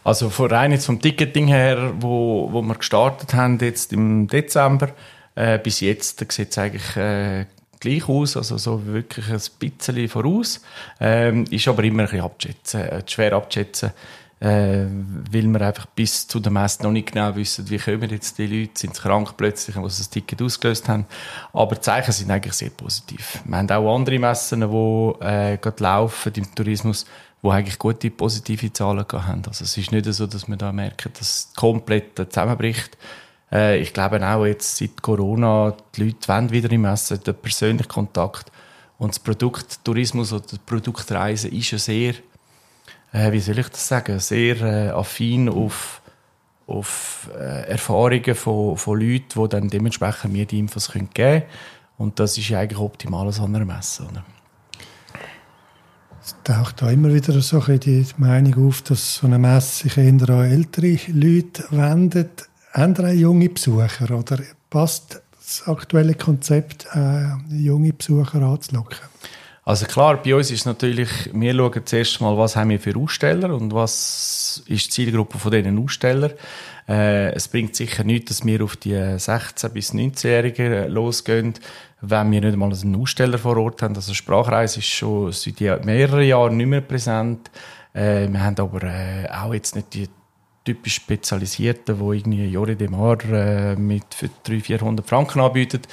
Also 0.03 0.27
rein 0.45 0.71
jetzt 0.71 0.85
vom 0.85 1.01
Ticketing 1.01 1.47
her, 1.47 1.93
wo, 1.99 2.49
wo 2.51 2.61
wir 2.61 2.75
gestartet 2.75 3.33
haben 3.33 3.59
jetzt 3.59 3.93
im 3.93 4.27
Dezember, 4.27 4.89
äh, 5.35 5.59
bis 5.59 5.79
jetzt 5.79 6.19
sieht 6.31 6.51
es 6.51 6.57
eigentlich 6.57 6.95
äh, 6.95 7.45
gleich 7.79 8.07
aus, 8.07 8.37
also 8.37 8.57
so 8.57 8.85
wirklich 8.85 9.29
ein 9.29 9.41
bisschen 9.59 10.07
voraus. 10.07 10.61
Ähm, 10.99 11.45
ist 11.49 11.67
aber 11.67 11.83
immer 11.83 12.03
ein 12.03 12.09
bisschen 12.09 12.25
abschätzen, 12.25 12.81
äh, 12.81 13.03
schwer 13.05 13.33
abzuschätzen, 13.33 13.91
äh, 14.41 14.87
weil 15.31 15.43
wir 15.43 15.61
einfach 15.61 15.85
bis 15.85 16.27
zu 16.27 16.39
der 16.39 16.51
Messe 16.51 16.81
noch 16.81 16.91
nicht 16.91 17.11
genau 17.13 17.35
wissen, 17.35 17.69
wie 17.69 17.77
kommen 17.77 18.09
jetzt 18.09 18.39
die 18.39 18.47
Leute, 18.47 18.71
sind 18.73 18.95
sie 18.95 19.01
krank 19.01 19.37
plötzlich, 19.37 19.75
was 19.75 19.99
das 19.99 20.09
Ticket 20.09 20.41
ausgelöst 20.41 20.89
haben. 20.89 21.05
Aber 21.53 21.75
die 21.75 21.81
Zeichen 21.81 22.11
sind 22.11 22.31
eigentlich 22.31 22.53
sehr 22.53 22.71
positiv. 22.71 23.39
Wir 23.45 23.57
haben 23.57 23.69
auch 23.69 23.95
andere 23.95 24.17
Messen, 24.17 24.61
die 24.61 25.25
äh, 25.25 25.57
gerade 25.57 25.83
laufen 25.83 26.33
im 26.35 26.55
Tourismus, 26.55 27.05
die 27.43 27.49
eigentlich 27.49 27.77
gute 27.77 28.09
positive 28.09 28.73
Zahlen 28.73 29.05
haben. 29.11 29.43
Also 29.45 29.63
es 29.63 29.77
ist 29.77 29.91
nicht 29.91 30.05
so, 30.05 30.25
dass 30.25 30.47
man 30.47 30.57
da 30.57 30.71
merkt, 30.71 31.19
dass 31.19 31.29
es 31.29 31.53
komplett 31.55 32.17
zusammenbricht. 32.17 32.97
Äh, 33.51 33.79
ich 33.79 33.93
glaube 33.93 34.27
auch 34.27 34.45
jetzt 34.47 34.75
seit 34.75 35.03
Corona, 35.03 35.77
die 35.95 36.05
Leute 36.05 36.27
wollen 36.27 36.49
wieder 36.49 36.71
im 36.71 36.85
Essen, 36.85 37.21
den 37.23 37.35
persönlichen 37.35 37.87
Kontakt. 37.87 38.51
Und 38.97 39.09
das 39.09 39.19
Produkt 39.19 39.83
Tourismus 39.83 40.33
oder 40.33 40.45
die 40.51 40.57
Produktreise 40.65 41.47
ist 41.47 41.69
ja 41.69 41.77
sehr, 41.77 42.15
äh, 43.11 43.31
wie 43.31 43.39
soll 43.39 43.59
ich 43.59 43.69
das 43.69 43.87
sagen, 43.87 44.19
sehr 44.19 44.61
äh, 44.61 44.89
affin 44.89 45.49
auf, 45.49 46.01
auf 46.67 47.29
äh, 47.33 47.69
Erfahrungen 47.69 48.35
von, 48.35 48.77
von 48.77 48.99
Leuten, 48.99 49.41
die 49.43 49.49
dann 49.49 49.69
dementsprechend 49.69 50.33
mir 50.33 50.45
die 50.45 50.59
Infos 50.59 50.91
geben 50.91 51.09
können. 51.13 51.43
Und 51.97 52.19
das 52.19 52.37
ist 52.37 52.49
ja 52.49 52.59
eigentlich 52.59 52.79
optimal 52.79 53.27
an 53.27 53.55
einer 53.55 53.65
Messe. 53.65 54.03
Oder? 54.03 54.23
Es 56.23 56.35
taucht 56.43 56.81
da 56.81 56.89
immer 56.89 57.13
wieder 57.13 57.39
so 57.41 57.59
die 57.59 58.05
Meinung 58.17 58.67
auf, 58.67 58.81
dass 58.83 59.15
so 59.15 59.27
eine 59.27 59.39
Messe 59.39 59.83
sich 59.83 59.97
eher 59.97 60.29
an 60.29 60.51
ältere 60.51 60.97
Leute 61.11 61.63
wendet 61.71 62.47
andere 62.73 63.11
junge 63.11 63.49
Besucher 63.49 64.17
oder 64.17 64.39
passt 64.69 65.21
das 65.37 65.67
aktuelle 65.67 66.13
Konzept, 66.13 66.87
äh, 66.93 67.27
junge 67.49 67.93
Besucher 67.93 68.41
anzulocken? 68.41 68.97
Also 69.63 69.85
klar, 69.85 70.21
bei 70.23 70.35
uns 70.35 70.49
ist 70.49 70.65
natürlich, 70.65 71.29
wir 71.33 71.53
schauen 71.53 71.85
zuerst 71.85 72.19
mal, 72.19 72.35
was 72.35 72.55
haben 72.55 72.71
wir 72.71 72.79
für 72.79 72.97
Aussteller 72.97 73.53
und 73.53 73.73
was 73.73 74.63
ist 74.65 74.87
die 74.87 74.89
Zielgruppe 74.89 75.37
von 75.37 75.51
diesen 75.51 75.77
Ausstellern. 75.77 76.31
Äh, 76.89 77.31
es 77.33 77.47
bringt 77.47 77.75
sicher 77.75 78.03
nichts, 78.03 78.29
dass 78.29 78.45
wir 78.45 78.63
auf 78.63 78.75
die 78.75 78.95
16- 78.95 79.69
bis 79.69 79.93
19-Jährigen 79.93 80.89
losgehen, 80.89 81.53
wenn 82.01 82.31
wir 82.31 82.41
nicht 82.41 82.57
mal 82.57 82.73
einen 82.73 82.95
Aussteller 82.95 83.37
vor 83.37 83.55
Ort 83.57 83.83
haben. 83.83 83.95
Also 83.95 84.15
Sprachreise 84.15 84.79
ist 84.79 84.87
schon 84.87 85.31
seit 85.31 85.85
mehreren 85.85 86.23
Jahren 86.23 86.57
nicht 86.57 86.65
mehr 86.67 86.81
präsent. 86.81 87.51
Äh, 87.93 88.27
wir 88.29 88.43
haben 88.43 88.57
aber 88.57 88.83
äh, 88.83 89.29
auch 89.29 89.53
jetzt 89.53 89.75
nicht 89.75 89.93
die 89.93 90.07
typisch 90.63 90.95
Spezialisierten, 90.95 91.97
die 91.97 92.17
irgendwie 92.17 92.45
Jori 92.45 92.75
Demar 92.75 93.17
äh, 93.31 93.75
mit 93.75 94.13
für 94.13 94.29
300, 94.43 94.65
400 94.65 95.09
Franken 95.09 95.39
anbietet. 95.39 95.87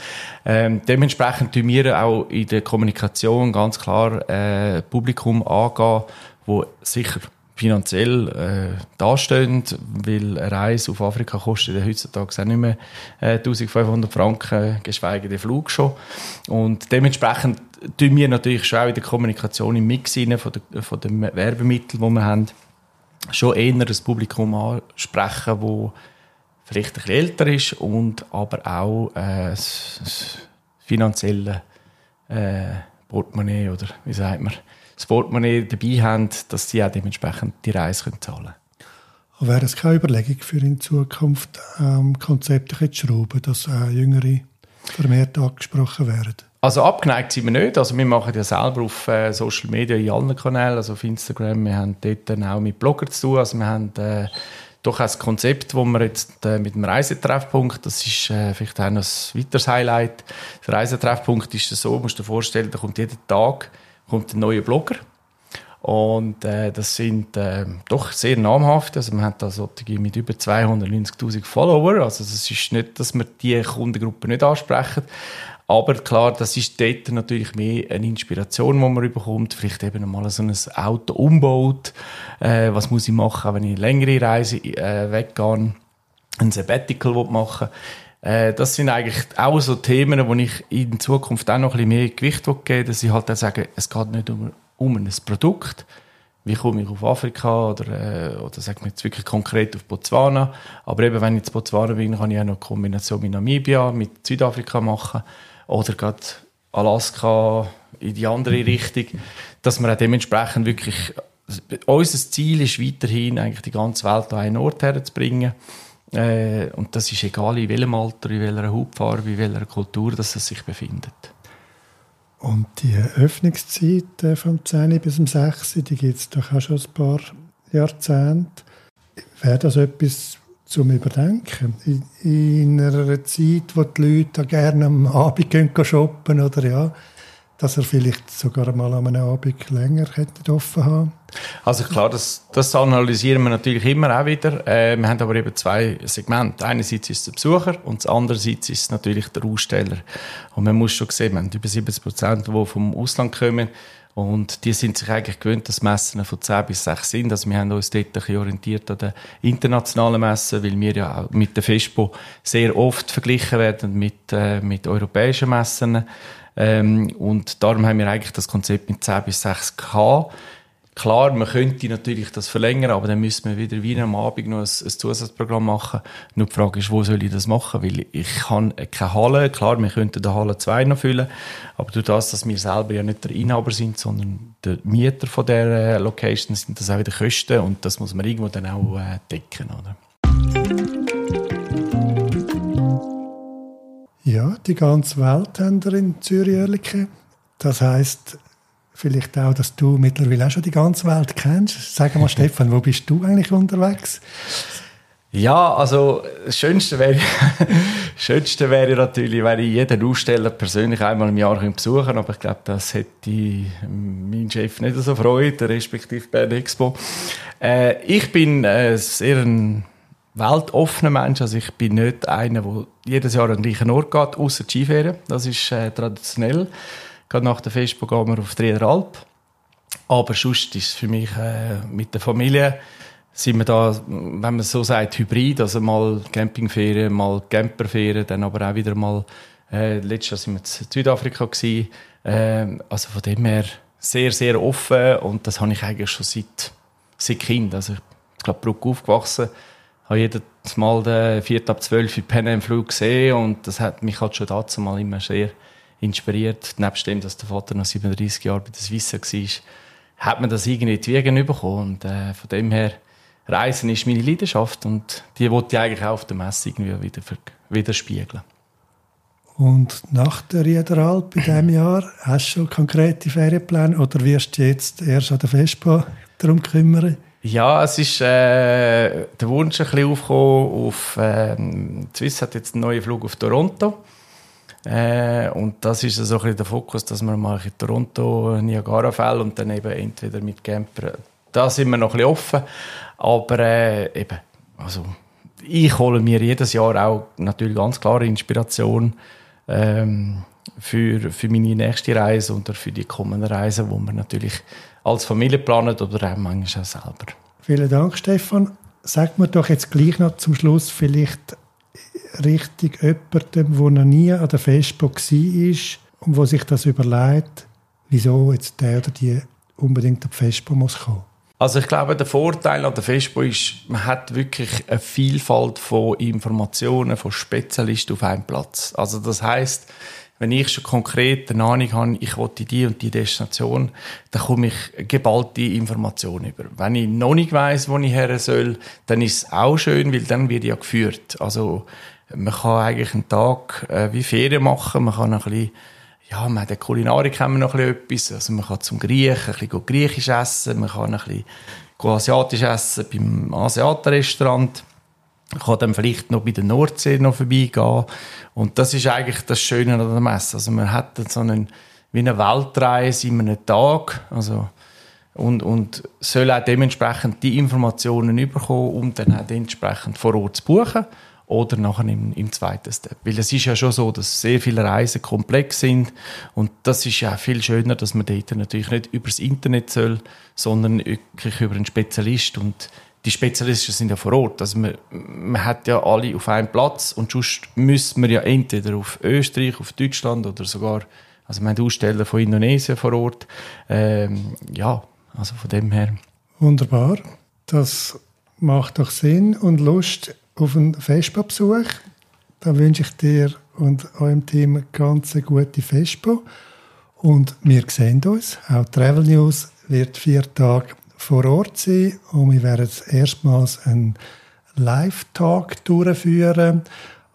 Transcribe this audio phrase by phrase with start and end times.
[0.44, 6.02] Ähm, dementsprechend tun wir auch in der Kommunikation ganz klar äh, Publikum angehen,
[6.46, 7.20] wo sicher
[7.58, 9.64] finanziell äh, dastehen,
[10.04, 12.78] weil eine Reise auf Afrika kostet heutzutage auch nicht mehr
[13.20, 15.92] äh, 1500 Franken, geschweige den Flug schon.
[16.46, 17.60] Und dementsprechend
[17.96, 21.20] tun wir natürlich schon auch in der Kommunikation im Mix rein von, der, von den
[21.20, 22.46] Werbemitteln, die wir haben,
[23.30, 25.92] schon eher ein Publikum ansprechen, das
[26.64, 30.38] vielleicht ein bisschen älter ist und aber auch äh, das,
[30.88, 31.62] finanzielle
[32.28, 32.70] äh,
[33.08, 34.54] Portemonnaie oder wie sagt man,
[34.94, 38.54] das Portemonnaie dabei haben, dass sie auch dementsprechend die Reise können zahlen
[39.38, 39.50] können.
[39.50, 44.40] Wäre es keine Überlegung für in Zukunft, ähm, Konzepte zu schrauben, dass auch Jüngere
[44.82, 46.47] vermehrt angesprochen werden?
[46.60, 47.78] Also abgeneigt sind wir nicht.
[47.78, 51.64] Also wir machen ja selber auf äh, Social Media in allen Kanälen, also auf Instagram.
[51.64, 53.38] Wir haben dort dann auch mit Bloggern zu tun.
[53.38, 54.26] Also wir haben äh,
[54.82, 58.90] doch ein Konzept, wo wir jetzt äh, mit dem Reisetreffpunkt, das ist äh, vielleicht auch
[58.90, 60.24] noch ein weiteres Highlight.
[60.66, 63.70] Der Reisetreffpunkt ist so, musst du dir vorstellen, da kommt jeden Tag
[64.08, 64.96] kommt ein neuer Blogger.
[65.80, 68.96] Und äh, das sind äh, doch sehr namhaft.
[68.96, 72.02] Also wir haben da solche mit über 290'000 Follower.
[72.02, 75.04] Also es ist nicht, dass wir diese Kundengruppe nicht ansprechen.
[75.70, 79.52] Aber klar, das ist dort natürlich mehr eine Inspiration, die man bekommt.
[79.52, 81.92] Vielleicht eben mal so ein Auto umbaut.
[82.40, 85.74] Äh, was muss ich machen, wenn ich eine längere Reise äh, weggehe?
[86.38, 87.68] Ein Sabbatical machen
[88.20, 91.88] äh, das sind eigentlich auch so Themen, wo ich in Zukunft auch noch ein bisschen
[91.88, 95.08] mehr Gewicht geben will, dass ich halt auch sage, es geht nicht um, um ein
[95.24, 95.86] Produkt,
[96.44, 100.52] wie komme ich auf Afrika oder, äh, oder sagen wir jetzt wirklich konkret auf Botswana.
[100.84, 103.92] Aber eben, wenn ich in Botswana bin, kann ich auch noch eine Kombination mit Namibia,
[103.92, 105.22] mit Südafrika machen
[105.68, 106.22] oder gerade
[106.72, 107.68] Alaska
[108.00, 109.20] in die andere Richtung,
[109.62, 111.14] dass wir auch dementsprechend wirklich,
[111.86, 115.52] unser Ziel ist weiterhin eigentlich die ganze Welt an einen Ort herzubringen.
[116.12, 120.36] Äh, und das ist egal, in welchem Alter, in welcher Hautfarbe, in welcher Kultur dass
[120.36, 121.34] es sich befindet.
[122.38, 126.76] Und die Öffnungszeit äh, vom 10 bis zum 6, die gibt es doch auch schon
[126.78, 127.20] ein paar
[127.72, 128.62] Jahrzehnte.
[129.42, 131.74] Wäre das etwas zum Überdenken?
[131.86, 136.92] In, in einer Zeit, wo die Leute gerne am Abend gehen shoppen oder ja,
[137.56, 141.12] dass er vielleicht sogar mal einem Abend länger hätte offen haben
[141.64, 144.66] Also klar, das, das analysieren wir natürlich immer auch wieder.
[144.66, 146.64] Äh, wir haben aber eben zwei Segmente.
[146.64, 149.96] Einerseits ist der Besucher und andererseits ist natürlich der Aussteller.
[150.54, 153.68] Und man muss schon sehen, wir haben über 70 Prozent, die vom Ausland kommen.
[154.18, 157.30] Und die sind sich eigentlich gewöhnt, dass Messen von 10 bis 6 sind.
[157.30, 161.18] Also wir haben uns dort ein bisschen orientiert an den internationalen Messen, weil wir ja
[161.18, 162.10] auch mit der FESPO
[162.42, 166.04] sehr oft verglichen werden mit, äh, mit europäischen Messen.
[166.56, 170.34] Ähm, und darum haben wir eigentlich das Konzept mit 10 bis 6 gehabt.
[170.98, 174.56] Klar, man könnte natürlich das verlängern, aber dann müssen wir wieder wie am Abend noch
[174.56, 176.00] ein, ein, Zusatzprogramm machen.
[176.34, 177.84] Nur die Frage ist, wo soll ich das machen?
[177.84, 181.28] Weil ich kann keine Halle, klar, wir könnten die Halle 2 noch füllen,
[181.76, 185.46] aber durch das, dass wir selber ja nicht der Inhaber sind, sondern der Mieter von
[185.46, 188.98] der äh, Location, sind das auch wieder Kosten und das muss man irgendwo dann auch
[188.98, 189.96] äh, decken, oder?
[194.24, 197.06] Ja, die ganze Welt haben wir in Zürich
[197.58, 198.40] Das heisst
[198.98, 201.94] vielleicht auch, dass du mittlerweile auch schon die ganze Welt kennst.
[201.94, 204.20] Sag mal, Stefan, wo bist du eigentlich unterwegs?
[205.30, 207.20] Ja, also das Schönste wäre,
[208.16, 212.38] Schönste wäre natürlich, wenn ich jeden Aussteller persönlich einmal im Jahr besuchen könnte, aber ich
[212.40, 216.96] glaube, das hätte mein Chef nicht so freut, respektive Bern Expo.
[217.60, 219.84] Äh, ich bin äh, sehr ein
[220.34, 221.40] weltoffener Mensch.
[221.40, 224.70] Also ich bin nicht einer, der jedes Jahr an den gleichen Ort geht, außer die
[224.70, 225.16] Skiferien.
[225.28, 226.68] Das ist äh, traditionell.
[227.28, 229.18] Gerade nach der Festpo gehen wir auf die Alp.
[230.08, 232.80] Aber sonst ist für mich äh, mit der Familie
[233.38, 238.68] sind wir da, wenn man so sagt, hybrid, also mal Campingferien, mal Camperferien, dann aber
[238.68, 239.24] auch wieder mal,
[239.70, 241.88] äh, letztes Jahr sind wir in Südafrika gewesen,
[242.24, 243.64] äh, also von dem her
[244.00, 246.72] sehr, sehr offen und das habe ich eigentlich schon seit,
[247.16, 249.50] seit Kind, also ich glaube, Bruck aufgewachsen,
[250.06, 250.42] habe jedes
[250.76, 251.70] Mal den 4.
[251.70, 255.00] ab 12 Uhr Pen im Flug gesehen und das hat mich halt schon dazu mal
[255.00, 255.50] immer sehr
[256.00, 256.74] inspiriert.
[256.78, 259.48] Nebst dem, dass der Vater noch 37 Jahre bei der Swiss war,
[260.18, 262.92] hat man das irgendwie in die Wiegen bekommen und äh, von dem her
[263.46, 267.22] Reisen ist meine Leidenschaft und die wollte ich eigentlich auch auf der Messe irgendwie wieder
[267.70, 268.42] widerspiegeln.
[269.56, 274.62] Und nach der Riederalp in diesem Jahr, hast du schon konkrete Ferienpläne oder wirst du
[274.62, 276.06] jetzt erst an der Vespa
[276.38, 277.16] darum kümmern?
[277.42, 280.86] Ja, es ist äh, der Wunsch ein bisschen aufgekommen.
[280.86, 281.56] Auf, äh,
[282.14, 283.98] Swiss hat jetzt einen neuen Flug auf Toronto.
[284.84, 289.40] Äh, und das ist so ein der Fokus, dass wir mal in Toronto, Niagara fällen
[289.42, 291.12] und dann eben entweder mit Camper.
[291.52, 292.62] Da sind wir noch ein bisschen offen.
[293.18, 294.38] Aber äh, eben,
[294.76, 295.04] also
[295.62, 299.14] ich hole mir jedes Jahr auch natürlich ganz klare Inspiration
[299.66, 300.44] ähm,
[300.78, 304.62] für, für meine nächste Reise oder für die kommenden Reisen, wo wir natürlich
[305.04, 307.26] als Familie planen oder auch manchmal auch selber.
[307.62, 308.76] Vielen Dank, Stefan.
[309.02, 311.56] Sag mir doch jetzt gleich noch zum Schluss vielleicht
[312.44, 317.66] richtig jemandem, der noch nie an der Festburg war und wo sich das überlegt,
[318.08, 319.40] wieso jetzt der oder die
[319.76, 321.22] unbedingt an die Festburg muss kommen.
[321.60, 326.14] Also ich glaube, der Vorteil an der FESPO ist, man hat wirklich eine Vielfalt von
[326.14, 328.92] Informationen, von Spezialisten auf einem Platz.
[328.96, 329.88] Also das heißt,
[330.38, 333.90] wenn ich schon konkret eine Ahnung habe, ich wollte die und die Destination,
[334.30, 336.66] dann komme ich geballte Informationen über.
[336.76, 340.20] Wenn ich noch nicht weiss, wo ich her soll, dann ist es auch schön, weil
[340.20, 341.40] dann wird ja geführt.
[341.40, 341.86] Also
[342.34, 345.70] man kann eigentlich einen Tag äh, wie Ferien machen, man kann ein bisschen
[346.30, 348.48] ja, man hat der Kulinarik haben wir noch ein bisschen etwas.
[348.48, 351.44] Also man kann zum Griechen ein bisschen griechisch essen, man kann ein bisschen
[351.98, 354.84] asiatisch essen beim Asiatenrestaurant.
[355.52, 358.04] Man kann dann vielleicht noch bei der Nordsee noch vorbeigehen.
[358.54, 360.58] Und das ist eigentlich das Schöne an der Messe.
[360.58, 361.68] Also man hat dann so einen,
[362.12, 364.20] wie eine Weltreise in einem Tag.
[364.30, 364.68] Also,
[365.32, 370.64] und, und soll auch dementsprechend die Informationen bekommen, um dann auch entsprechend vor Ort zu
[370.64, 371.06] buchen
[371.48, 373.16] oder nachher im, im zweiten Step.
[373.24, 376.12] Weil es ist ja schon so, dass sehr viele Reisen komplex sind
[376.54, 380.20] und das ist ja viel schöner, dass man dort natürlich nicht übers Internet soll,
[380.54, 382.90] sondern wirklich über einen Spezialist und
[383.24, 384.60] die Spezialisten sind ja vor Ort.
[384.60, 388.96] Also man, man hat ja alle auf einem Platz und sonst müssen wir ja entweder
[388.96, 391.02] auf Österreich, auf Deutschland oder sogar,
[391.46, 393.46] also wir haben Aussteller von Indonesien vor Ort.
[393.88, 395.02] Ähm, ja,
[395.36, 396.14] also von dem her.
[396.58, 397.18] Wunderbar.
[397.66, 398.20] Das
[398.58, 401.88] macht doch Sinn und Lust auf einen Vespa-Besuch.
[402.60, 406.38] Dann wünsche ich dir und eurem Team eine ganz gute Vespa.
[407.16, 408.56] Und wir sehen uns.
[408.68, 414.14] Auch Travel News wird vier Tage vor Ort sein und wir werden erstmals einen
[414.76, 416.82] Live-Talk durchführen